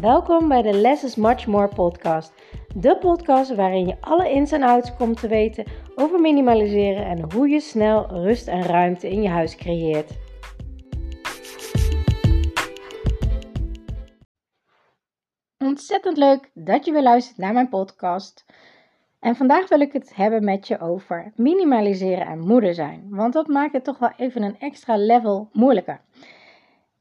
[0.00, 2.32] Welkom bij de Less is Much More podcast.
[2.74, 5.64] De podcast waarin je alle ins en outs komt te weten
[5.94, 10.10] over minimaliseren en hoe je snel rust en ruimte in je huis creëert.
[15.58, 18.44] Ontzettend leuk dat je weer luistert naar mijn podcast.
[19.20, 23.06] En vandaag wil ik het hebben met je over minimaliseren en moeder zijn.
[23.10, 26.00] Want dat maakt het toch wel even een extra level moeilijker.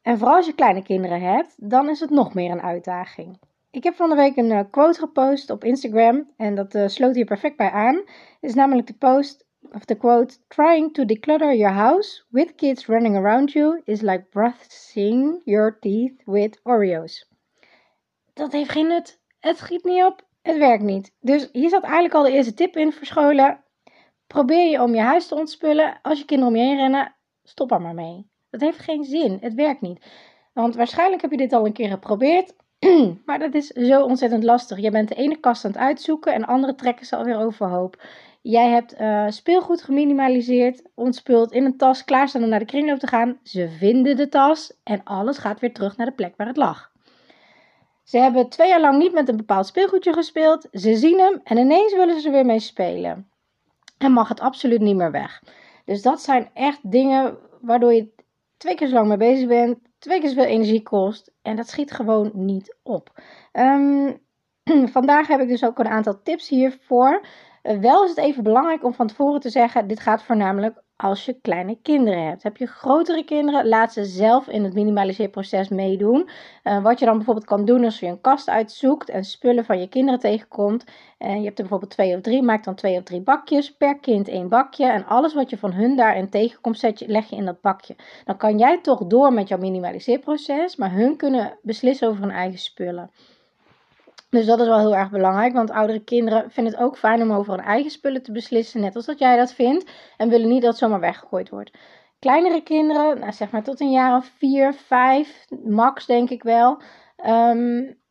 [0.06, 3.40] En vooral als je kleine kinderen hebt, dan is het nog meer een uitdaging.
[3.72, 7.16] Ik heb van de week een eh, quote gepost op Instagram en dat uh, sloot
[7.16, 7.96] hier perfect bij aan.
[7.96, 12.86] Het is namelijk de post of de quote: Trying to declutter your house with kids
[12.86, 17.32] running around you is like brushing your teeth with Oreos.
[18.34, 19.22] Dat heeft geen nut.
[19.40, 20.28] Het schiet niet op.
[20.42, 21.16] Het werkt niet.
[21.20, 23.64] Dus hier zat eigenlijk al de eerste tip in verscholen.
[24.28, 26.00] Probeer je om je huis te ontspullen.
[26.02, 28.34] Als je kinderen om je heen rennen, stop er maar mee.
[28.60, 29.38] Dat heeft geen zin.
[29.42, 30.06] Het werkt niet.
[30.54, 32.54] Want waarschijnlijk heb je dit al een keer geprobeerd.
[33.26, 34.80] maar dat is zo ontzettend lastig.
[34.80, 38.02] Je bent de ene kast aan het uitzoeken en andere trekken ze alweer overhoop.
[38.42, 43.08] Jij hebt uh, speelgoed geminimaliseerd, ontspult in een tas, klaarstaan om naar de kringloop te
[43.08, 43.40] gaan.
[43.44, 46.92] Ze vinden de tas en alles gaat weer terug naar de plek waar het lag.
[48.04, 50.68] Ze hebben twee jaar lang niet met een bepaald speelgoedje gespeeld.
[50.72, 53.30] Ze zien hem en ineens willen ze er weer mee spelen.
[53.98, 55.44] En mag het absoluut niet meer weg.
[55.86, 58.15] Dus dat zijn echt dingen waardoor je
[58.58, 61.92] twee keer zo lang mee bezig bent, twee keer zoveel energie kost en dat schiet
[61.92, 63.10] gewoon niet op.
[63.52, 64.14] Ehm,
[64.98, 67.26] vandaag heb ik dus ook een aantal tips hiervoor.
[67.64, 71.26] Uh, wel is het even belangrijk om van tevoren te zeggen: dit gaat voornamelijk als
[71.26, 72.44] je kleine kinderen hebt.
[72.44, 76.30] Heb je grotere kinderen, laat ze zelf in het minimaliseerproces meedoen.
[76.64, 79.80] Uh, wat je dan bijvoorbeeld kan doen als je een kast uitzoekt en spullen van
[79.80, 80.84] je kinderen tegenkomt.
[81.18, 83.74] En je hebt er bijvoorbeeld twee of drie, maak dan twee of drie bakjes.
[83.74, 84.86] Per kind één bakje.
[84.86, 87.96] En alles wat je van hun daarin tegenkomt, zet je, leg je in dat bakje.
[88.26, 92.60] Dan kan jij toch door met jouw minimaliseerproces, maar hun kunnen beslissen over hun eigen
[92.60, 93.12] spullen.
[94.36, 97.32] Dus dat is wel heel erg belangrijk, want oudere kinderen vinden het ook fijn om
[97.32, 100.62] over hun eigen spullen te beslissen, net als dat jij dat vindt, en willen niet
[100.62, 101.78] dat het zomaar weggegooid wordt.
[102.20, 106.82] Kleinere kinderen, nou zeg maar tot een jaar of vier, vijf, max denk ik wel.
[107.26, 108.04] Um,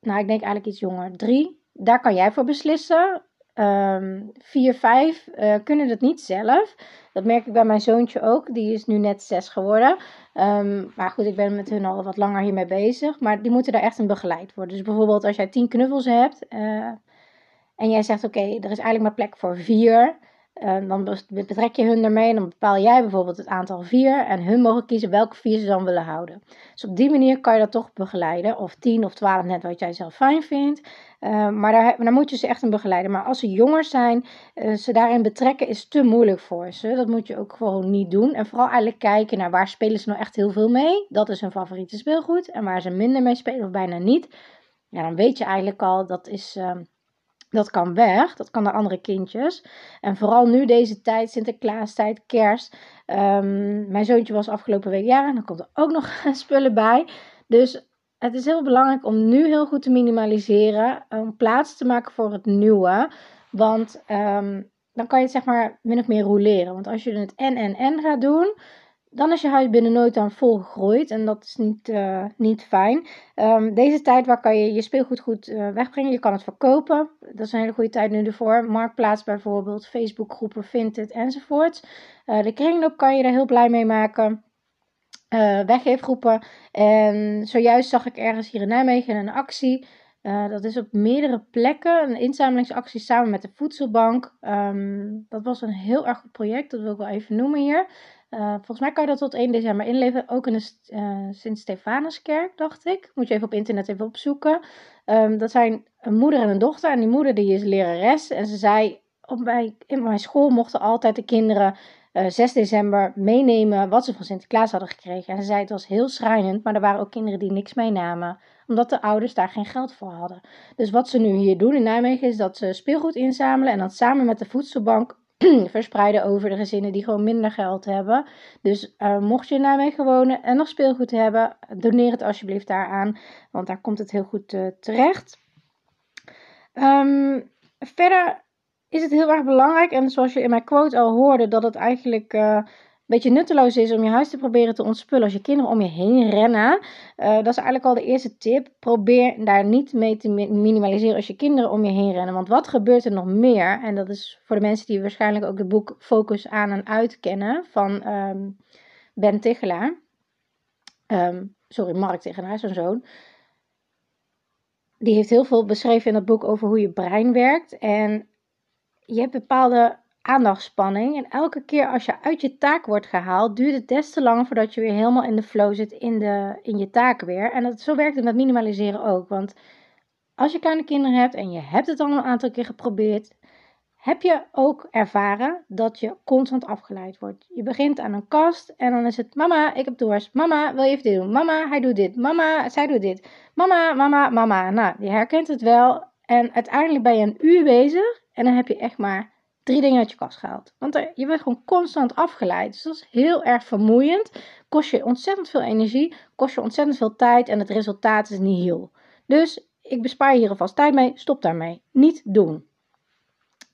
[0.00, 1.66] nou, ik denk eigenlijk iets jonger, drie.
[1.72, 3.27] Daar kan jij voor beslissen.
[3.60, 6.74] Um, vier, vijf uh, kunnen dat niet zelf.
[7.12, 8.54] Dat merk ik bij mijn zoontje ook.
[8.54, 9.96] Die is nu net zes geworden.
[10.34, 13.20] Um, maar goed, ik ben met hun al wat langer hiermee bezig.
[13.20, 14.76] Maar die moeten daar echt in begeleid worden.
[14.76, 16.46] Dus bijvoorbeeld als jij tien knuffels hebt.
[16.48, 16.90] Uh,
[17.76, 20.16] en jij zegt oké, er is eigenlijk maar plek voor vier.
[20.62, 24.24] Uh, dan betrek je hun ermee en dan bepaal jij bijvoorbeeld het aantal vier.
[24.24, 26.42] En hun mogen kiezen welke vier ze dan willen houden.
[26.72, 28.58] Dus op die manier kan je dat toch begeleiden.
[28.58, 30.80] Of tien of twaalf, net wat jij zelf fijn vindt.
[31.20, 33.10] Uh, maar daar, moet je ze echt in begeleiden.
[33.10, 34.24] Maar als ze jonger zijn,
[34.54, 36.94] uh, ze daarin betrekken is te moeilijk voor ze.
[36.94, 38.34] Dat moet je ook gewoon niet doen.
[38.34, 41.06] En vooral eigenlijk kijken naar waar spelen ze nou echt heel veel mee.
[41.08, 42.50] Dat is hun favoriete speelgoed.
[42.50, 44.28] En waar ze minder mee spelen of bijna niet.
[44.88, 46.56] Ja, dan weet je eigenlijk al, dat is...
[46.56, 46.70] Uh,
[47.50, 49.64] dat kan weg, dat kan naar andere kindjes.
[50.00, 52.76] En vooral nu deze tijd, Sinterklaastijd, kerst.
[53.06, 57.08] Um, mijn zoontje was afgelopen week jaar en dan komt er ook nog spullen bij.
[57.46, 57.86] Dus
[58.18, 61.04] het is heel belangrijk om nu heel goed te minimaliseren.
[61.08, 63.10] Om plaats te maken voor het nieuwe.
[63.50, 66.72] Want um, dan kan je het zeg maar min of meer roleren.
[66.72, 68.54] Want als je het en en en gaat doen,
[69.10, 72.62] dan is je huis binnen nooit aan vol gegroeid en dat is niet, uh, niet
[72.62, 73.06] fijn.
[73.36, 76.12] Um, deze tijd waar kan je je speelgoed goed uh, wegbrengen.
[76.12, 77.10] Je kan het verkopen.
[77.20, 78.64] Dat is een hele goede tijd nu ervoor.
[78.64, 81.86] Marktplaats bijvoorbeeld, Facebookgroepen, Vinted enzovoort.
[82.26, 84.42] Uh, de kringloop kan je er heel blij mee maken.
[85.66, 86.42] weggeefgroepen.
[86.72, 89.86] En zojuist zag ik ergens hier in Nijmegen een actie.
[90.22, 94.36] dat is op meerdere plekken een inzamelingsactie samen met de voedselbank.
[94.40, 97.86] Um, dat was een heel erg goed project, dat wil ik wel even noemen hier.
[98.30, 100.28] Uh, volgens mij kan je dat tot 1 december inleveren.
[100.28, 103.10] Ook in de uh, Sint-Stefanuskerk, dacht ik.
[103.14, 104.60] Moet je even op internet even opzoeken.
[105.06, 106.90] Um, dat zijn een moeder en een dochter.
[106.90, 108.30] En die moeder die is lerares.
[108.30, 111.76] En ze zei, op mijn, in mijn school mochten altijd de kinderen
[112.12, 115.34] uh, eh, 6 december meenemen wat ze van Sinterklaas hadden gekregen.
[115.34, 116.64] En ze zei, het was heel schrijnend.
[116.64, 118.38] Maar er waren ook kinderen die niks meenamen.
[118.66, 120.40] Omdat de ouders daar geen geld voor hadden.
[120.76, 123.72] Dus wat ze nu hier doen in Nijmegen is dat ze speelgoed inzamelen.
[123.72, 125.18] En dan samen met de voedselbank
[125.70, 128.26] verspreiden over de gezinnen die gewoon minder geld hebben.
[128.62, 133.18] Dus uh, mocht je in Nijmegen wonen en nog speelgoed hebben, doneer het alsjeblieft daaraan,
[133.50, 135.40] want daar komt het heel goed uh, terecht.
[136.74, 138.44] Um, verder
[138.88, 141.74] is het heel erg belangrijk, en zoals je in mijn quote al hoorde, dat het
[141.74, 142.58] eigenlijk uh,
[143.08, 145.88] beetje nutteloos is om je huis te proberen te ontspullen als je kinderen om je
[145.88, 146.80] heen rennen.
[147.16, 148.68] Uh, dat is eigenlijk al de eerste tip.
[148.78, 152.34] Probeer daar niet mee te minimaliseren als je kinderen om je heen rennen.
[152.34, 153.80] Want wat gebeurt er nog meer?
[153.82, 157.20] En dat is voor de mensen die waarschijnlijk ook het boek Focus aan en uit
[157.20, 158.56] kennen van um,
[159.14, 160.00] Ben Tichelaar.
[161.06, 163.04] Um, sorry, Mark Tichelaar, zijn zoon.
[164.98, 167.78] die heeft heel veel beschreven in het boek over hoe je brein werkt.
[167.78, 168.28] En
[169.04, 169.98] je hebt bepaalde
[170.28, 171.16] aandachtspanning.
[171.16, 174.46] En elke keer als je uit je taak wordt gehaald, duurt het des te lang
[174.46, 177.52] voordat je weer helemaal in de flow zit in, de, in je taak weer.
[177.52, 179.28] En dat, zo werkt het met minimaliseren ook.
[179.28, 179.54] Want
[180.34, 183.34] als je kleine kinderen hebt en je hebt het al een aantal keer geprobeerd,
[183.96, 187.46] heb je ook ervaren dat je constant afgeleid wordt.
[187.54, 190.34] Je begint aan een kast en dan is het: Mama, ik heb dorst.
[190.34, 191.32] Mama, wil je even dit doen?
[191.32, 192.16] Mama, hij doet dit.
[192.16, 193.28] Mama, zij doet dit.
[193.54, 194.70] Mama, mama, mama.
[194.70, 196.04] Nou, je herkent het wel.
[196.24, 199.36] En uiteindelijk ben je een uur bezig en dan heb je echt maar
[199.68, 200.74] drie dingen uit je kast gehaald.
[200.78, 202.72] Want je wordt gewoon constant afgeleid.
[202.72, 204.30] Dus dat is heel erg vermoeiend.
[204.68, 208.62] Kost je ontzettend veel energie, kost je ontzettend veel tijd en het resultaat is niet
[208.62, 208.90] heel.
[209.26, 211.12] Dus ik bespaar je hier alvast tijd mee.
[211.14, 211.82] Stop daarmee.
[211.92, 212.66] Niet doen.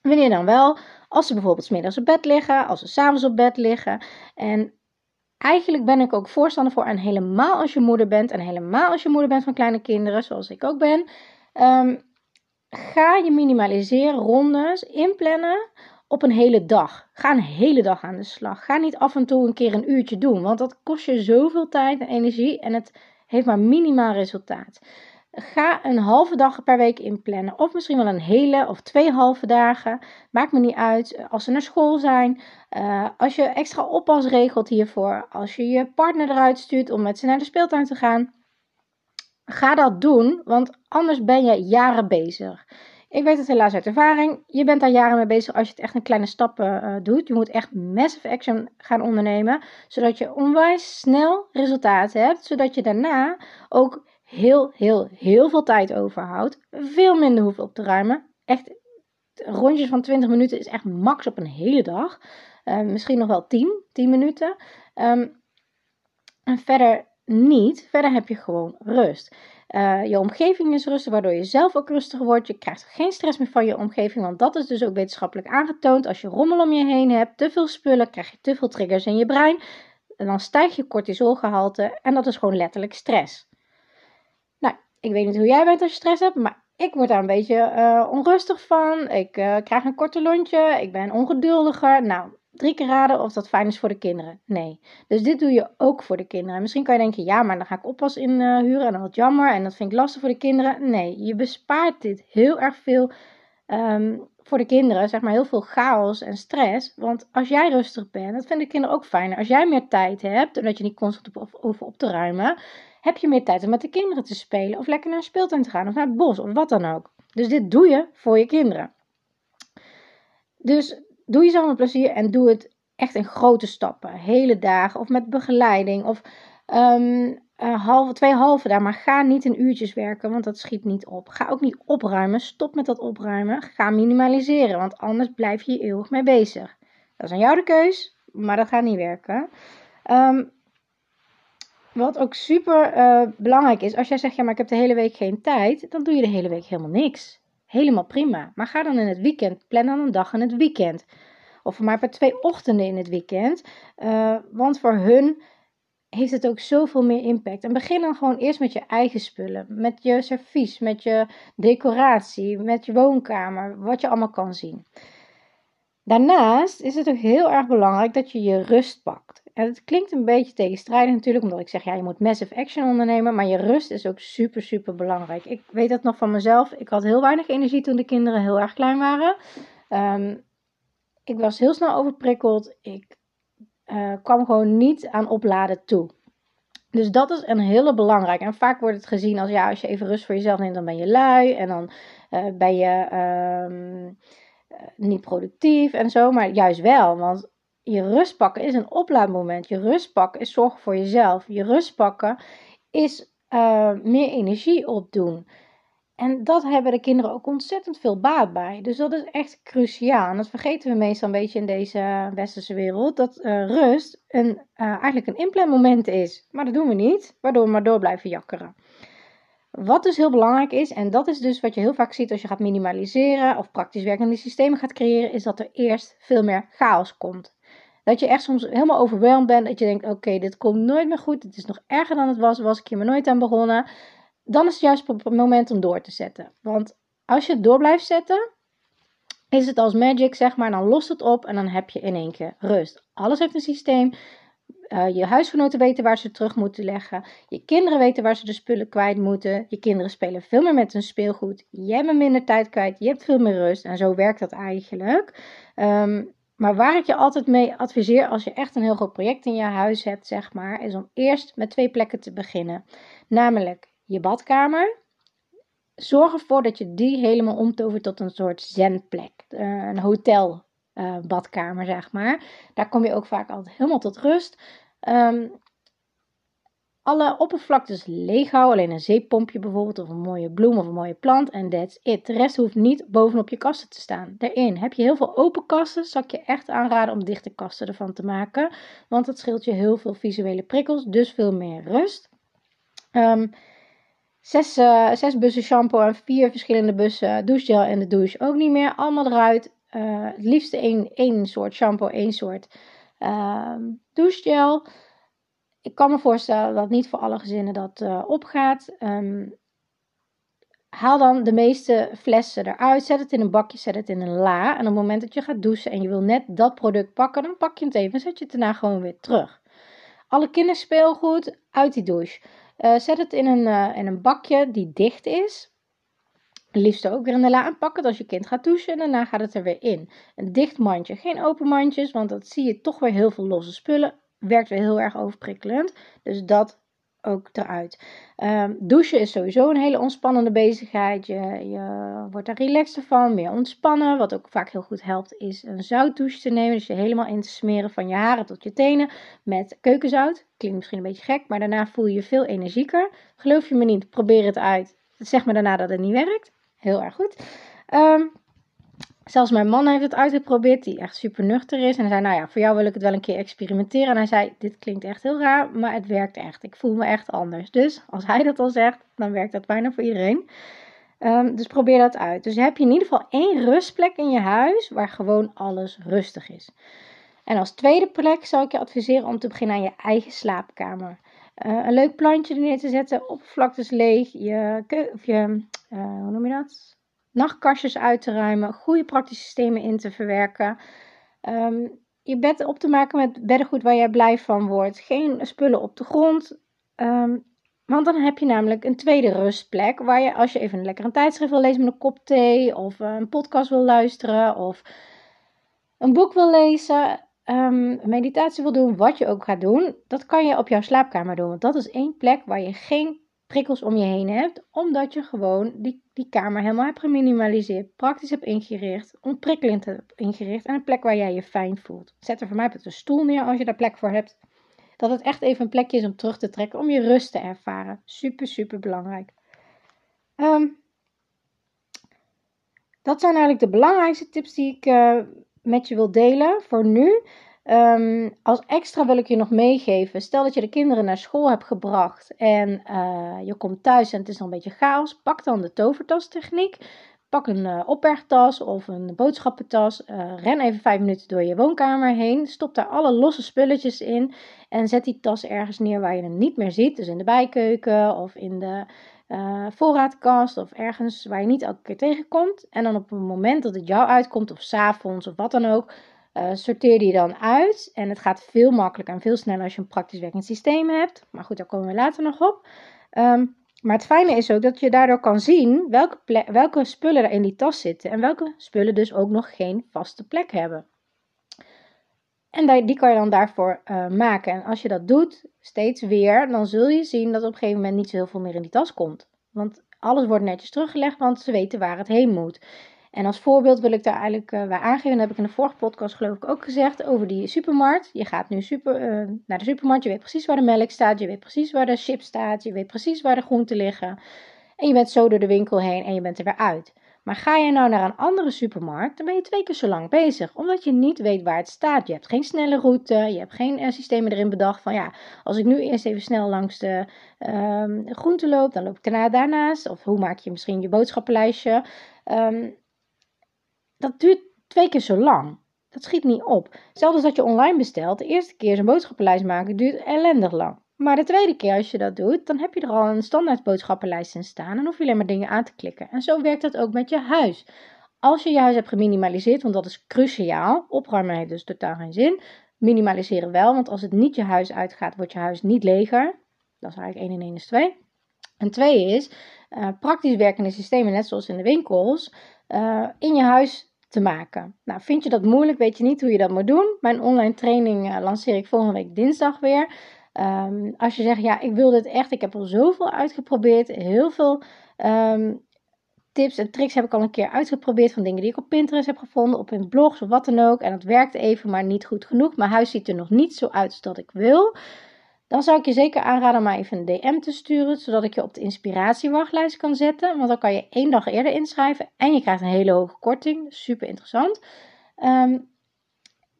[0.02, 0.78] Wanneer dan wel?
[1.08, 4.02] Als ze bijvoorbeeld middags op bed liggen, als ze s'avonds op bed liggen.
[4.34, 4.72] En
[5.38, 9.02] eigenlijk ben ik ook voorstander voor, en helemaal als je moeder bent, en helemaal als
[9.02, 11.08] je moeder bent van kleine kinderen, zoals ik ook ben.
[11.54, 12.02] Um,
[12.74, 15.68] ga je minimaliseren rondes inplannen
[16.08, 17.08] op een hele dag.
[17.12, 18.64] Ga een hele dag aan de slag.
[18.64, 21.68] Ga niet af en toe een keer een uurtje doen, want dat kost je zoveel
[21.68, 22.92] tijd en energie en het
[23.26, 24.80] heeft maar minimaal resultaat.
[25.32, 27.58] Ga een halve dag per week inplannen.
[27.58, 29.98] Of misschien wel een hele of twee halve dagen.
[30.30, 31.24] Maakt me niet uit.
[31.30, 32.40] Als ze naar school zijn.
[32.76, 35.26] Uh, als je extra oppas regelt hiervoor.
[35.30, 38.32] Als je je partner eruit stuurt om met ze naar de speeltuin te gaan.
[39.44, 42.64] Ga dat doen, want anders ben je jaren bezig.
[43.08, 44.42] Ik weet het helaas uit ervaring.
[44.46, 47.28] Je bent daar jaren mee bezig als je het echt in kleine stappen uh, doet.
[47.28, 52.82] Je moet echt massive action gaan ondernemen, zodat je onwijs snel resultaten hebt, zodat je
[52.82, 53.36] daarna
[53.68, 56.58] ook heel, heel, heel veel tijd overhoudt.
[56.70, 58.26] Veel minder hoeft op te ruimen.
[58.44, 58.74] Echt,
[59.34, 62.20] rondjes van 20 minuten is echt max op een hele dag.
[62.64, 64.56] Uh, misschien nog wel 10, 10 minuten.
[64.94, 65.42] Um,
[66.44, 67.86] en verder niet.
[67.90, 69.34] Verder heb je gewoon rust.
[69.68, 72.46] Uh, je omgeving is rustig, waardoor je zelf ook rustiger wordt.
[72.46, 76.06] Je krijgt geen stress meer van je omgeving, want dat is dus ook wetenschappelijk aangetoond.
[76.06, 79.06] Als je rommel om je heen hebt, te veel spullen, krijg je te veel triggers
[79.06, 79.60] in je brein.
[80.16, 83.48] En dan stijgt je cortisolgehalte en dat is gewoon letterlijk stress.
[84.58, 87.18] Nou, ik weet niet hoe jij bent als je stress hebt, maar ik word daar
[87.18, 89.08] een beetje uh, onrustig van.
[89.08, 92.02] Ik uh, krijg een korte lontje, ik ben ongeduldiger.
[92.02, 94.40] Nou, drie keer raden of dat fijn is voor de kinderen.
[94.46, 94.80] Nee.
[95.08, 96.60] Dus dit doe je ook voor de kinderen.
[96.60, 99.52] Misschien kan je denken, ja, maar dan ga ik oppas inhuren en dan wat jammer
[99.52, 100.90] en dat vind ik lastig voor de kinderen.
[100.90, 103.10] Nee, je bespaart dit heel erg veel
[103.66, 106.92] um, voor de kinderen, zeg maar heel veel chaos en stress.
[106.96, 109.38] Want als jij rustig bent, dat vinden de kinderen ook fijner.
[109.38, 112.58] Als jij meer tijd hebt, omdat je niet constant over op te ruimen,
[113.00, 115.62] heb je meer tijd om met de kinderen te spelen of lekker naar een speeltuin
[115.62, 117.12] te gaan of naar het bos of wat dan ook.
[117.32, 118.94] Dus dit doe je voor je kinderen.
[120.56, 124.12] Dus doe jezelf een plezier en doe het echt in grote stappen.
[124.12, 126.22] Hele dagen of met begeleiding of
[126.74, 128.82] um, halve, twee halve dagen.
[128.82, 131.28] Maar ga niet in uurtjes werken, want dat schiet niet op.
[131.28, 132.40] Ga ook niet opruimen.
[132.40, 133.62] Stop met dat opruimen.
[133.62, 136.76] Ga minimaliseren, want anders blijf je eeuwig mee bezig.
[137.16, 139.48] Dat is aan jou de keus, maar dat gaat niet werken.
[140.10, 140.52] Um,
[141.92, 144.94] wat ook super uh, belangrijk is, als jij zegt, ja, maar ik heb de hele
[144.94, 147.42] week geen tijd, dan doe je de hele week helemaal niks.
[147.74, 148.52] Helemaal prima.
[148.54, 149.68] Maar ga dan in het weekend.
[149.68, 151.04] Plan dan een dag in het weekend.
[151.62, 153.64] Of maar per twee ochtenden in het weekend.
[153.98, 155.42] Uh, want voor hun
[156.08, 157.64] heeft het ook zoveel meer impact.
[157.64, 159.66] En begin dan gewoon eerst met je eigen spullen.
[159.68, 163.80] Met je servies, met je decoratie, met je woonkamer.
[163.80, 164.84] Wat je allemaal kan zien.
[166.02, 169.42] Daarnaast is het ook heel erg belangrijk dat je je rust pakt.
[169.54, 172.88] En het klinkt een beetje tegenstrijdig natuurlijk, omdat ik zeg, ja, je moet massive action
[172.88, 175.44] ondernemen, maar je rust is ook super, super belangrijk.
[175.44, 176.72] Ik weet dat nog van mezelf.
[176.72, 179.36] Ik had heel weinig energie toen de kinderen heel erg klein waren.
[179.88, 180.44] Um,
[181.24, 182.76] ik was heel snel overprikkeld.
[182.80, 183.16] Ik
[183.86, 186.10] uh, kwam gewoon niet aan opladen toe.
[186.90, 188.44] Dus dat is een hele belangrijke.
[188.44, 190.84] En vaak wordt het gezien als, ja, als je even rust voor jezelf neemt, dan
[190.84, 191.90] ben je lui en dan
[192.30, 193.08] uh, ben je
[193.70, 194.18] um,
[194.96, 196.30] niet productief en zo.
[196.30, 197.52] Maar juist wel, want
[197.84, 199.68] je rust pakken is een oplaadmoment.
[199.68, 201.44] Je rust pakken is zorgen voor jezelf.
[201.48, 202.36] Je rust pakken
[202.90, 205.46] is uh, meer energie opdoen.
[206.14, 208.80] En dat hebben de kinderen ook ontzettend veel baat bij.
[208.82, 210.30] Dus dat is echt cruciaal.
[210.30, 213.16] En dat vergeten we meestal een beetje in deze westerse wereld.
[213.16, 216.48] Dat uh, rust een, uh, eigenlijk een implementmoment is.
[216.50, 218.74] Maar dat doen we niet, waardoor we maar door blijven jakkeren.
[219.70, 222.42] Wat dus heel belangrijk is, en dat is dus wat je heel vaak ziet als
[222.42, 226.68] je gaat minimaliseren of praktisch werkende systemen gaat creëren, is dat er eerst veel meer
[226.70, 227.54] chaos komt.
[228.04, 229.66] Dat je echt soms helemaal overweldigd bent.
[229.66, 231.42] Dat je denkt, oké, dit komt nooit meer goed.
[231.42, 232.58] Het is nog erger dan het was.
[232.58, 233.86] Was ik hier maar nooit aan begonnen.
[234.44, 236.52] Dan is het juist het moment om door te zetten.
[236.60, 238.50] Want als je het door blijft zetten,
[239.48, 240.70] is het als magic, zeg maar.
[240.70, 243.04] Dan lost het op en dan heb je in één keer rust.
[243.14, 244.12] Alles heeft een systeem.
[244.88, 247.24] Uh, je huisgenoten weten waar ze terug moeten leggen.
[247.48, 249.66] Je kinderen weten waar ze de spullen kwijt moeten.
[249.68, 251.66] Je kinderen spelen veel meer met hun speelgoed.
[251.70, 252.98] Jij bent minder tijd kwijt.
[252.98, 253.84] Je hebt veel meer rust.
[253.84, 255.42] En zo werkt dat eigenlijk.
[255.76, 259.46] Um, maar waar ik je altijd mee adviseer als je echt een heel groot project
[259.46, 262.84] in je huis hebt, zeg maar, is om eerst met twee plekken te beginnen.
[263.28, 264.96] Namelijk je badkamer.
[265.94, 269.44] Zorg ervoor dat je die helemaal omtovert tot een soort zenplek.
[269.48, 272.42] Uh, een hotel uh, badkamer, zeg maar.
[272.74, 274.62] Daar kom je ook vaak altijd helemaal tot rust.
[275.08, 275.52] Um,
[277.04, 278.72] alle oppervlaktes leeg houden.
[278.72, 281.50] Alleen een zeepompje bijvoorbeeld, of een mooie bloem of een mooie plant.
[281.50, 282.26] En that's it.
[282.26, 284.34] De rest hoeft niet bovenop je kasten te staan.
[284.38, 286.04] Daarin heb je heel veel open kasten.
[286.04, 288.72] Zal ik je echt aanraden om dichte kasten ervan te maken.
[289.08, 291.04] Want dat scheelt je heel veel visuele prikkels.
[291.04, 292.28] Dus veel meer rust.
[293.12, 293.50] Um,
[294.40, 298.70] zes, uh, zes bussen shampoo en vier verschillende bussen douchegel en de douche ook niet
[298.70, 298.94] meer.
[298.94, 299.72] Allemaal eruit.
[299.96, 302.68] Uh, het liefste één, één soort shampoo, één soort
[303.18, 303.76] uh,
[304.12, 304.86] douchegel
[305.84, 308.96] ik kan me voorstellen dat niet voor alle gezinnen dat uh, opgaat.
[309.00, 309.54] Um,
[310.88, 313.02] haal dan de meeste flessen eruit.
[313.02, 314.72] Zet het in een bakje, zet het in een la.
[314.72, 317.42] En op het moment dat je gaat douchen en je wil net dat product pakken,
[317.42, 319.62] dan pak je het even en zet je het daarna gewoon weer terug.
[320.28, 322.40] Alle kinderspeelgoed uit die douche.
[322.78, 325.72] Uh, zet het in een, uh, in een bakje die dicht is.
[326.70, 328.98] Liefst ook weer in de la en pak het als je kind gaat douchen en
[328.98, 330.10] daarna gaat het er weer in.
[330.36, 333.72] Een dicht mandje, geen open mandjes, want dat zie je toch weer heel veel losse
[333.72, 335.94] spullen werkt weer heel erg overprikkelend.
[336.22, 336.82] Dus dat
[337.26, 338.00] ook eruit.
[338.36, 341.26] Um, douchen is sowieso een hele ontspannende bezigheid.
[341.26, 344.18] Je, je wordt er relaxter van, meer ontspannen.
[344.18, 346.72] Wat ook vaak heel goed helpt, is een zoutdouche te nemen.
[346.72, 349.10] Dus je helemaal in te smeren van je haren tot je tenen
[349.42, 350.46] met keukenzout.
[350.56, 353.10] Klinkt misschien een beetje gek, maar daarna voel je je veel energieker.
[353.36, 354.96] Geloof je me niet, probeer het uit.
[355.18, 356.52] Zeg me daarna dat het niet werkt.
[356.76, 357.36] Heel erg goed.
[357.94, 358.32] Um,
[359.24, 361.96] Zelfs mijn man heeft het uitgeprobeerd, die echt super nuchter is.
[361.96, 364.08] En hij zei, nou ja, voor jou wil ik het wel een keer experimenteren.
[364.08, 366.62] En hij zei, dit klinkt echt heel raar, maar het werkt echt.
[366.62, 367.70] Ik voel me echt anders.
[367.70, 370.48] Dus als hij dat al zegt, dan werkt dat bijna voor iedereen.
[371.18, 372.44] Um, dus probeer dat uit.
[372.44, 376.50] Dus heb je in ieder geval één rustplek in je huis waar gewoon alles rustig
[376.50, 376.70] is.
[377.44, 381.18] En als tweede plek zou ik je adviseren om te beginnen aan je eigen slaapkamer.
[381.66, 386.46] Uh, een leuk plantje neer te zetten, oppervlaktes leeg, je, of je uh, hoe noem
[386.46, 386.96] je dat?
[387.34, 390.78] Nachtkastjes uit te ruimen, goede praktische systemen in te verwerken.
[391.48, 394.98] Um, je bed op te maken met beddengoed waar jij blij van wordt.
[394.98, 396.58] Geen spullen op de grond.
[396.96, 397.44] Um,
[397.86, 401.04] want dan heb je namelijk een tweede rustplek waar je als je even een lekker
[401.04, 404.82] een tijdschrift wil lezen met een kop thee of een podcast wil luisteren of
[405.98, 410.46] een boek wil lezen, um, meditatie wil doen, wat je ook gaat doen, dat kan
[410.46, 411.48] je op jouw slaapkamer doen.
[411.48, 415.22] Want dat is één plek waar je geen prikkels om je heen hebt, omdat je
[415.22, 420.84] gewoon die, die kamer helemaal hebt geminimaliseerd, praktisch hebt ingericht, ontprikkelend hebt ingericht en een
[420.84, 422.14] plek waar jij je fijn voelt.
[422.20, 424.36] Zet er voor mij op een stoel neer als je daar plek voor hebt.
[424.96, 427.38] Dat het echt even een plekje is om terug te trekken, om je rust te
[427.38, 428.02] ervaren.
[428.04, 429.32] Super, super belangrijk.
[430.36, 430.82] Um,
[433.02, 435.18] dat zijn eigenlijk de belangrijkste tips die ik uh,
[435.62, 437.22] met je wil delen voor nu.
[437.70, 440.20] Um, als extra wil ik je nog meegeven.
[440.20, 444.18] Stel dat je de kinderen naar school hebt gebracht en uh, je komt thuis en
[444.18, 445.20] het is nog een beetje chaos.
[445.22, 446.76] Pak dan de tovertastechniek.
[447.28, 450.02] Pak een uh, opbergtas of een boodschappentas.
[450.06, 452.46] Uh, ren even vijf minuten door je woonkamer heen.
[452.46, 454.34] Stop daar alle losse spulletjes in.
[454.68, 456.96] En zet die tas ergens neer waar je hem niet meer ziet.
[456.96, 458.84] Dus in de bijkeuken of in de
[459.70, 462.68] voorraadkast of ergens waar je niet elke keer tegenkomt.
[462.70, 465.92] En dan op het moment dat het jou uitkomt of s'avonds of wat dan ook
[466.34, 467.90] uh, sorteer die dan uit.
[467.94, 471.26] En het gaat veel makkelijker en veel sneller als je een praktisch werkend systeem hebt.
[471.30, 472.66] Maar goed, daar komen we later nog op.
[473.18, 477.30] Um, maar het fijne is ook dat je daardoor kan zien welke, welke spullen er
[477.30, 478.10] in die tas zitten.
[478.10, 480.86] En welke spullen dus ook nog geen vaste plek hebben.
[482.50, 484.52] En die kan je dan daarvoor uh, maken.
[484.52, 487.80] En als je dat doet, steeds weer, dan zul je zien dat op een gegeven
[487.80, 489.28] moment niet zo heel veel meer in die tas komt.
[489.50, 492.60] Want alles wordt netjes teruggelegd, want ze weten waar het heen moet.
[493.14, 495.48] En als voorbeeld wil ik daar eigenlijk uh, bij aangeven, dat heb ik in de
[495.48, 498.10] vorige podcast geloof ik ook gezegd, over die supermarkt.
[498.12, 501.18] Je gaat nu super, uh, naar de supermarkt, je weet precies waar de melk staat,
[501.18, 504.18] je weet precies waar de chip staat, je weet precies waar de groenten liggen.
[504.76, 506.92] En je bent zo door de winkel heen en je bent er weer uit.
[507.22, 510.10] Maar ga je nou naar een andere supermarkt, dan ben je twee keer zo lang
[510.10, 512.06] bezig, omdat je niet weet waar het staat.
[512.06, 515.12] Je hebt geen snelle route, je hebt geen uh, systemen erin bedacht van ja,
[515.44, 517.04] als ik nu eerst even snel langs de
[517.38, 519.88] uh, groenten loop, dan loop ik daarna daarnaast.
[519.88, 521.84] Of hoe maak je misschien je boodschappenlijstje?
[522.24, 522.74] Um,
[524.04, 525.58] dat duurt twee keer zo lang.
[525.88, 526.76] Dat schiet niet op.
[526.92, 530.78] Zelfs als dat je online bestelt, de eerste keer zo'n boodschappenlijst maken duurt ellendig lang.
[530.96, 533.62] Maar de tweede keer als je dat doet, dan heb je er al een standaard
[533.62, 536.08] boodschappenlijst in staan en hoef je alleen maar dingen aan te klikken.
[536.10, 537.66] En zo werkt dat ook met je huis.
[538.18, 542.12] Als je je huis hebt geminimaliseerd, want dat is cruciaal, opruimen heeft dus totaal geen
[542.12, 542.40] zin.
[542.78, 546.38] minimaliseren wel, want als het niet je huis uitgaat, wordt je huis niet leger.
[546.78, 547.96] Dat is eigenlijk 1 en 1 is 2.
[548.56, 549.30] En 2 is
[549.70, 552.32] uh, praktisch werkende systemen, net zoals in de winkels,
[552.68, 554.74] uh, in je huis te maken.
[554.84, 556.96] Nou, vind je dat moeilijk, weet je niet hoe je dat moet doen?
[557.00, 559.92] Mijn online training uh, lanceer ik volgende week dinsdag weer.
[560.40, 564.30] Um, als je zegt, ja, ik wil dit echt, ik heb al zoveel uitgeprobeerd, heel
[564.30, 564.62] veel
[564.96, 565.60] um,
[566.32, 569.06] tips en tricks heb ik al een keer uitgeprobeerd van dingen die ik op Pinterest
[569.06, 570.80] heb gevonden, op in blogs of wat dan ook.
[570.80, 572.56] En het werkt even, maar niet goed genoeg.
[572.56, 574.76] Mijn huis ziet er nog niet zo uit als dat ik wil.
[575.54, 578.34] Dan zou ik je zeker aanraden om maar even een DM te sturen, zodat ik
[578.34, 580.36] je op de inspiratiewachtlijst kan zetten.
[580.36, 583.66] Want dan kan je één dag eerder inschrijven en je krijgt een hele hoge korting.
[583.68, 584.60] Super interessant.
[585.24, 585.68] Um,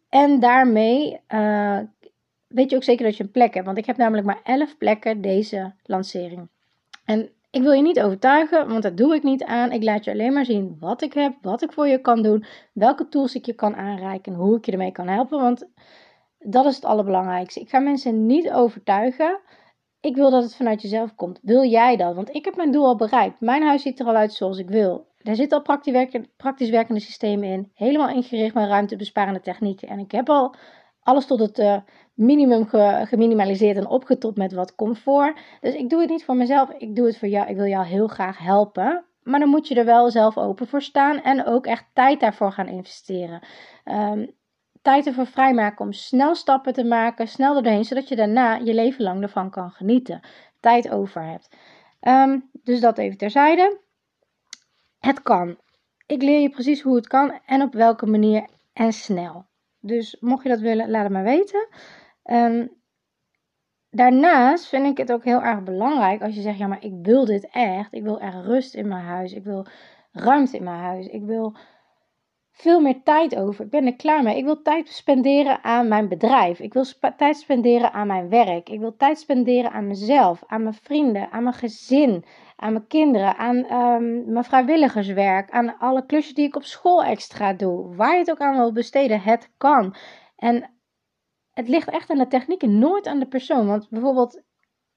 [0.09, 1.79] en daarmee uh,
[2.47, 3.67] weet je ook zeker dat je een plek hebt.
[3.67, 6.49] Want ik heb namelijk maar 11 plekken deze lancering.
[7.05, 9.73] En ik wil je niet overtuigen, want dat doe ik niet aan.
[9.73, 12.45] Ik laat je alleen maar zien wat ik heb, wat ik voor je kan doen,
[12.73, 15.41] welke tools ik je kan aanreiken en hoe ik je ermee kan helpen.
[15.41, 15.67] Want
[16.47, 17.61] dat is het allerbelangrijkste.
[17.61, 19.41] Ik ga mensen niet overtuigen.
[20.01, 21.39] Ik wil dat het vanuit jezelf komt.
[21.43, 22.15] Wil jij dat?
[22.15, 23.41] Want ik heb mijn doel al bereikt.
[23.41, 25.07] Mijn huis ziet er al uit zoals ik wil.
[25.23, 25.65] Er zitten al
[26.37, 27.71] praktisch werkende, systemen in.
[27.75, 29.89] Helemaal ingericht met ruimtebesparende technieken.
[29.89, 30.55] En ik heb al
[31.01, 31.77] alles tot het uh,
[32.15, 32.67] minimum
[33.07, 35.41] geminimaliseerd en opgetopt met wat comfort.
[35.61, 37.49] Dus ik doe het niet voor mezelf, ik doe het voor jou.
[37.49, 39.05] Ik wil jou heel graag helpen.
[39.23, 42.53] Maar dan moet je er wel zelf open voor staan en ook echt tijd daarvoor
[42.53, 43.43] gaan investeren.
[43.85, 44.35] Um,
[44.85, 49.05] tijd ervoor vrijmaken om snel stappen te maken, snel erheen, zodat je daarna je leven
[49.05, 50.21] lang ervan kan genieten.
[50.61, 51.57] Tijd over hebt.
[52.00, 53.79] Um, dus dat even terzijde.
[54.99, 55.57] Het kan.
[56.07, 59.47] Ik leer je precies hoe het kan en op welke manier en snel.
[59.81, 61.69] Dus mocht je dat willen, laat het maar weten.
[62.25, 62.71] Um,
[63.91, 67.25] daarnaast vind ik het ook heel erg belangrijk als je zegt: ja, maar ik wil
[67.25, 67.93] dit echt.
[67.93, 69.33] Ik wil echt rust in mijn huis.
[69.33, 69.67] Ik wil
[70.12, 71.07] ruimte in mijn huis.
[71.07, 71.57] Ik wil
[72.55, 73.65] veel meer tijd over.
[73.65, 74.37] Ik ben er klaar mee.
[74.37, 76.61] Ik wil tijd spenderen aan mijn bedrijf.
[76.61, 76.85] Ik wil
[77.17, 78.69] tijd spenderen aan mijn werk.
[78.69, 82.25] Ik wil tijd spenderen aan mezelf, aan mijn vrienden, aan mijn gezin,
[82.57, 87.53] aan mijn kinderen, aan um, mijn vrijwilligerswerk, aan alle klusjes die ik op school extra
[87.53, 87.95] doe.
[87.95, 89.95] Waar je het ook aan wil besteden, het kan.
[90.37, 90.71] En
[91.53, 93.67] het ligt echt aan de technieken, nooit aan de persoon.
[93.67, 94.43] Want bijvoorbeeld,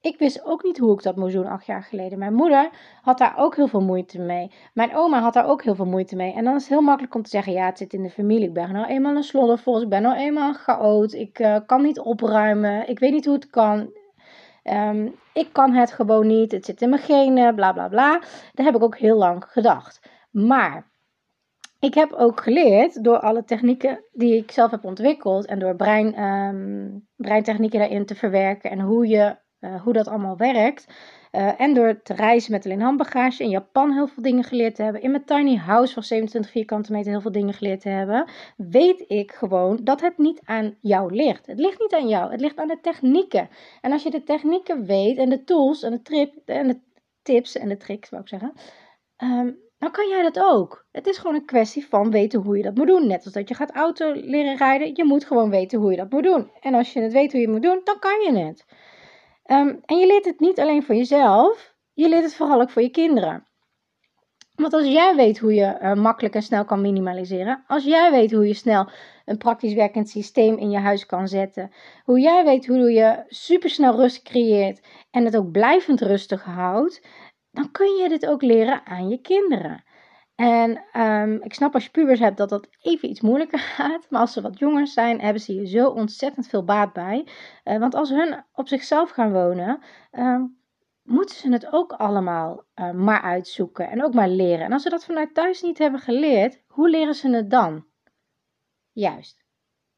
[0.01, 2.19] ik wist ook niet hoe ik dat moest doen acht jaar geleden.
[2.19, 2.69] Mijn moeder
[3.01, 4.51] had daar ook heel veel moeite mee.
[4.73, 6.33] Mijn oma had daar ook heel veel moeite mee.
[6.33, 8.47] En dan is het heel makkelijk om te zeggen: ja, het zit in de familie.
[8.47, 9.81] Ik ben nou eenmaal een sloddervos.
[9.81, 11.13] Ik ben nou eenmaal een chaot.
[11.13, 12.89] Ik uh, kan niet opruimen.
[12.89, 13.91] Ik weet niet hoe het kan.
[14.63, 16.51] Um, ik kan het gewoon niet.
[16.51, 17.55] Het zit in mijn genen.
[17.55, 18.19] Bla bla bla.
[18.53, 20.09] Dat heb ik ook heel lang gedacht.
[20.31, 20.91] Maar
[21.79, 26.23] ik heb ook geleerd door alle technieken die ik zelf heb ontwikkeld en door brein,
[26.23, 30.87] um, breintechnieken daarin te verwerken en hoe, je, uh, hoe dat allemaal werkt.
[31.31, 34.83] Uh, en door te reizen met alleen handbagage in Japan heel veel dingen geleerd te
[34.83, 35.01] hebben.
[35.01, 38.29] In mijn tiny house van 27 vierkante meter heel veel dingen geleerd te hebben.
[38.57, 41.45] Weet ik gewoon dat het niet aan jou ligt.
[41.45, 42.31] Het ligt niet aan jou.
[42.31, 43.49] Het ligt aan de technieken.
[43.81, 46.79] En als je de technieken weet en de tools en de, trip, en de
[47.21, 48.53] tips en de tricks, wou ik zeggen.
[49.23, 50.85] Um, dan kan jij dat ook.
[50.91, 53.07] Het is gewoon een kwestie van weten hoe je dat moet doen.
[53.07, 56.11] Net als dat je gaat auto leren rijden, je moet gewoon weten hoe je dat
[56.11, 56.51] moet doen.
[56.59, 58.65] En als je het weet hoe je het moet doen, dan kan je het.
[59.47, 62.81] Um, en je leert het niet alleen voor jezelf, je leert het vooral ook voor
[62.81, 63.47] je kinderen.
[64.55, 68.31] Want als jij weet hoe je uh, makkelijk en snel kan minimaliseren, als jij weet
[68.31, 68.89] hoe je snel
[69.25, 71.71] een praktisch werkend systeem in je huis kan zetten,
[72.03, 74.81] hoe jij weet hoe je supersnel rust creëert
[75.11, 77.01] en het ook blijvend rustig houdt,
[77.51, 79.83] dan kun je dit ook leren aan je kinderen.
[80.37, 84.09] En um, ik snap als je pubers hebt dat dat even iets moeilijker gaat.
[84.09, 87.27] Maar als ze wat jonger zijn, hebben ze hier zo ontzettend veel baat bij.
[87.63, 89.79] Uh, want als hun op zichzelf gaan wonen,
[90.11, 90.57] um,
[91.03, 94.65] moeten ze het ook allemaal uh, maar uitzoeken en ook maar leren.
[94.65, 97.85] En als ze dat vanuit thuis niet hebben geleerd, hoe leren ze het dan?
[98.91, 99.43] Juist,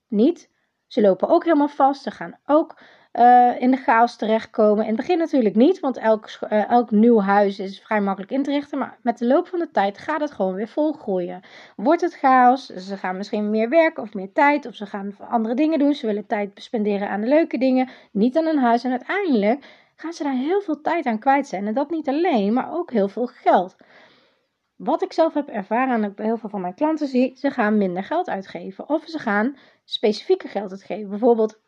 [0.07, 0.51] niet.
[0.87, 2.01] Ze lopen ook helemaal vast.
[2.01, 2.81] Ze gaan ook
[3.13, 4.83] uh, in de chaos terechtkomen.
[4.83, 8.43] In het begin natuurlijk niet, want elk, uh, elk nieuw huis is vrij makkelijk in
[8.43, 8.77] te richten.
[8.77, 11.41] Maar met de loop van de tijd gaat het gewoon weer volgroeien.
[11.75, 15.55] Wordt het chaos, ze gaan misschien meer werken of meer tijd, of ze gaan andere
[15.55, 15.93] dingen doen.
[15.93, 18.83] Ze willen tijd spenderen aan de leuke dingen, niet aan een huis.
[18.83, 21.67] En uiteindelijk gaan ze daar heel veel tijd aan kwijt zijn.
[21.67, 23.75] En dat niet alleen, maar ook heel veel geld.
[24.75, 27.51] Wat ik zelf heb ervaren en ik bij heel veel van mijn klanten zie, ze
[27.51, 28.89] gaan minder geld uitgeven.
[28.89, 31.09] Of ze gaan specifieker geld uitgeven.
[31.09, 31.59] Bijvoorbeeld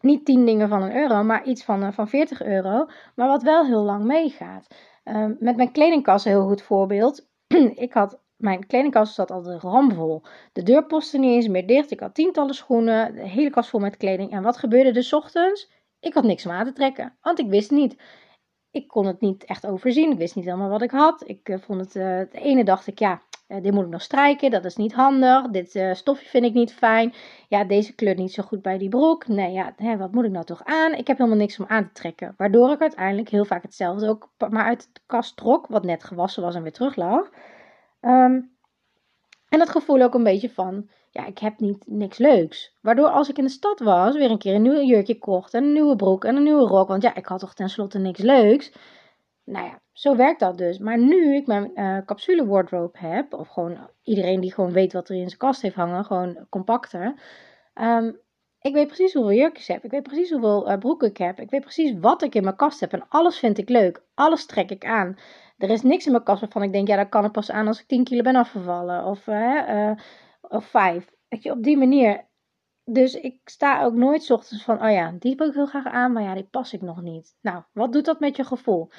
[0.00, 2.86] niet 10 dingen van een euro, maar iets van, uh, van 40 euro.
[3.14, 4.66] Maar wat wel heel lang meegaat.
[5.04, 7.28] Uh, met mijn kledingkast een heel goed voorbeeld.
[7.86, 10.22] ik had, mijn kledingkast zat altijd ramvol.
[10.52, 11.90] De deurposten niet eens meer dicht.
[11.90, 14.30] Ik had tientallen schoenen, de hele kast vol met kleding.
[14.30, 15.70] En wat gebeurde er ochtends?
[16.00, 17.96] Ik had niks om aan te trekken, want ik wist niet.
[18.70, 20.10] Ik kon het niet echt overzien.
[20.12, 21.28] Ik wist niet helemaal wat ik had.
[21.28, 24.02] Ik uh, vond het, uh, de ene dacht ik, ja, Uh, dit moet ik nog
[24.02, 25.48] strijken, dat is niet handig.
[25.48, 27.14] Dit uh, stofje vind ik niet fijn.
[27.48, 29.26] Ja, deze kleur niet zo goed bij die broek.
[29.26, 30.94] Nee, ja, hè, wat moet ik nou toch aan?
[30.94, 32.34] Ik heb helemaal niks om aan te trekken.
[32.36, 36.42] Waardoor ik uiteindelijk heel vaak hetzelfde ook maar uit de kast trok, wat net gewassen
[36.42, 37.30] was en weer terug lag.
[38.00, 38.40] Ehm,
[39.48, 42.76] en dat gevoel ook een beetje van, ja, ik heb niet niks leuks.
[42.80, 45.64] Waardoor als ik in de stad was, weer een keer een nieuw jurkje kocht en
[45.64, 46.88] een nieuwe broek en een nieuwe rok.
[46.88, 48.72] Want ja, ik had toch tenslotte niks leuks.
[49.46, 50.78] Nou ja, zo werkt dat dus.
[50.78, 55.08] Maar nu ik mijn uh, capsule wardrobe heb, of gewoon iedereen die gewoon weet wat
[55.08, 57.14] er in zijn kast heeft hangen, gewoon compacter.
[57.74, 58.12] Ehm,
[58.60, 59.84] ik weet precies hoeveel jurkjes ik heb.
[59.84, 61.40] Ik weet precies hoeveel uh, broeken ik heb.
[61.40, 62.92] Ik weet precies wat ik in mijn kast heb.
[62.92, 64.02] En alles vind ik leuk.
[64.14, 65.18] Alles trek ik aan.
[65.58, 67.66] Er is niks in mijn kast waarvan ik denk, ja, dat kan ik pas aan
[67.66, 69.04] als ik 10 kilo ben afgevallen.
[69.04, 69.90] Of, uh,
[70.40, 71.10] of 5.
[71.28, 72.24] Weet je, op die manier.
[72.84, 76.12] Dus ik sta ook nooit ochtends van, oh ja, die wil ik heel graag aan,
[76.12, 77.36] maar ja, die pas ik nog niet.
[77.40, 78.90] Nou, wat doet dat met je gevoel?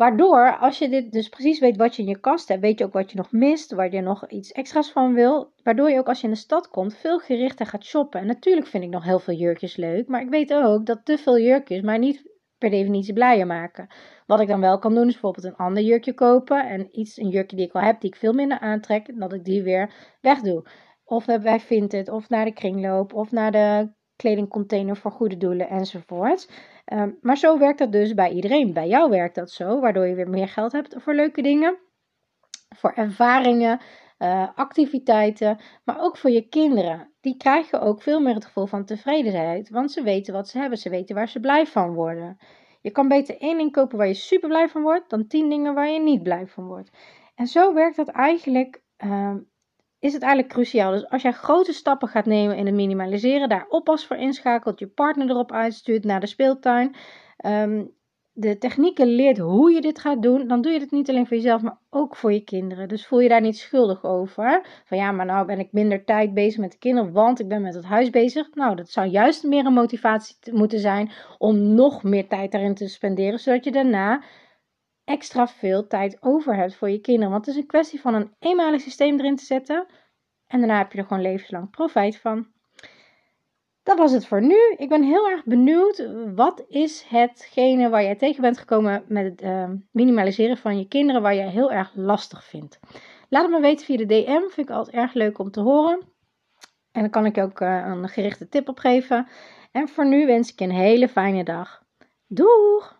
[0.00, 2.84] Waardoor, als je dit dus precies weet wat je in je kast hebt, weet je
[2.84, 5.52] ook wat je nog mist, waar je nog iets extra's van wil.
[5.62, 8.20] Waardoor je ook als je in de stad komt veel gerichter gaat shoppen.
[8.20, 11.18] En natuurlijk vind ik nog heel veel jurkjes leuk, maar ik weet ook dat te
[11.18, 13.88] veel jurkjes mij niet per definitie blijer maken.
[14.26, 17.28] Wat ik dan wel kan doen is bijvoorbeeld een ander jurkje kopen en iets, een
[17.28, 20.66] jurkje die ik al heb, die ik veel minder aantrek, dat ik die weer wegdoe.
[21.04, 26.50] Of bij Vinted, of naar de kringloop, of naar de kledingcontainer voor goede doelen enzovoort.
[26.92, 28.72] Um, maar zo werkt dat dus bij iedereen.
[28.72, 31.78] Bij jou werkt dat zo, waardoor je weer meer geld hebt voor leuke dingen,
[32.76, 33.80] voor ervaringen,
[34.18, 37.12] uh, activiteiten, maar ook voor je kinderen.
[37.20, 40.78] Die krijgen ook veel meer het gevoel van tevredenheid, want ze weten wat ze hebben,
[40.78, 42.38] ze weten waar ze blij van worden.
[42.80, 45.74] Je kan beter één ding kopen waar je super blij van wordt, dan tien dingen
[45.74, 46.90] waar je niet blij van wordt.
[47.34, 49.34] En zo werkt dat eigenlijk uh,
[50.00, 50.92] is het eigenlijk cruciaal.
[50.92, 54.86] Dus als jij grote stappen gaat nemen in het minimaliseren, daar oppas voor inschakelt, je
[54.86, 56.94] partner erop uitstuurt naar de speeltuin,
[57.46, 57.98] um,
[58.32, 61.36] de technieken leert hoe je dit gaat doen, dan doe je het niet alleen voor
[61.36, 62.88] jezelf, maar ook voor je kinderen.
[62.88, 64.66] Dus voel je daar niet schuldig over.
[64.84, 67.62] Van ja, maar nou ben ik minder tijd bezig met de kinderen, want ik ben
[67.62, 68.54] met het huis bezig.
[68.54, 72.88] Nou, dat zou juist meer een motivatie moeten zijn om nog meer tijd daarin te
[72.88, 74.22] spenderen, zodat je daarna
[75.04, 77.30] extra veel tijd over hebt voor je kinderen.
[77.30, 79.86] Want het is een kwestie van een eenmalig systeem erin te zetten.
[80.46, 82.46] En daarna heb je er gewoon levenslang profijt van.
[83.82, 84.74] Dat was het voor nu.
[84.76, 86.08] Ik ben heel erg benieuwd.
[86.34, 91.22] Wat is hetgene waar jij tegen bent gekomen met het uh, minimaliseren van je kinderen,
[91.22, 92.80] waar je heel erg lastig vindt?
[93.28, 94.40] Laat het me weten via de DM.
[94.40, 96.00] Vind ik altijd erg leuk om te horen.
[96.92, 99.28] En dan kan ik ook uh, een gerichte tip op geven.
[99.72, 101.82] En voor nu wens ik je een hele fijne dag.
[102.26, 102.99] Doeg!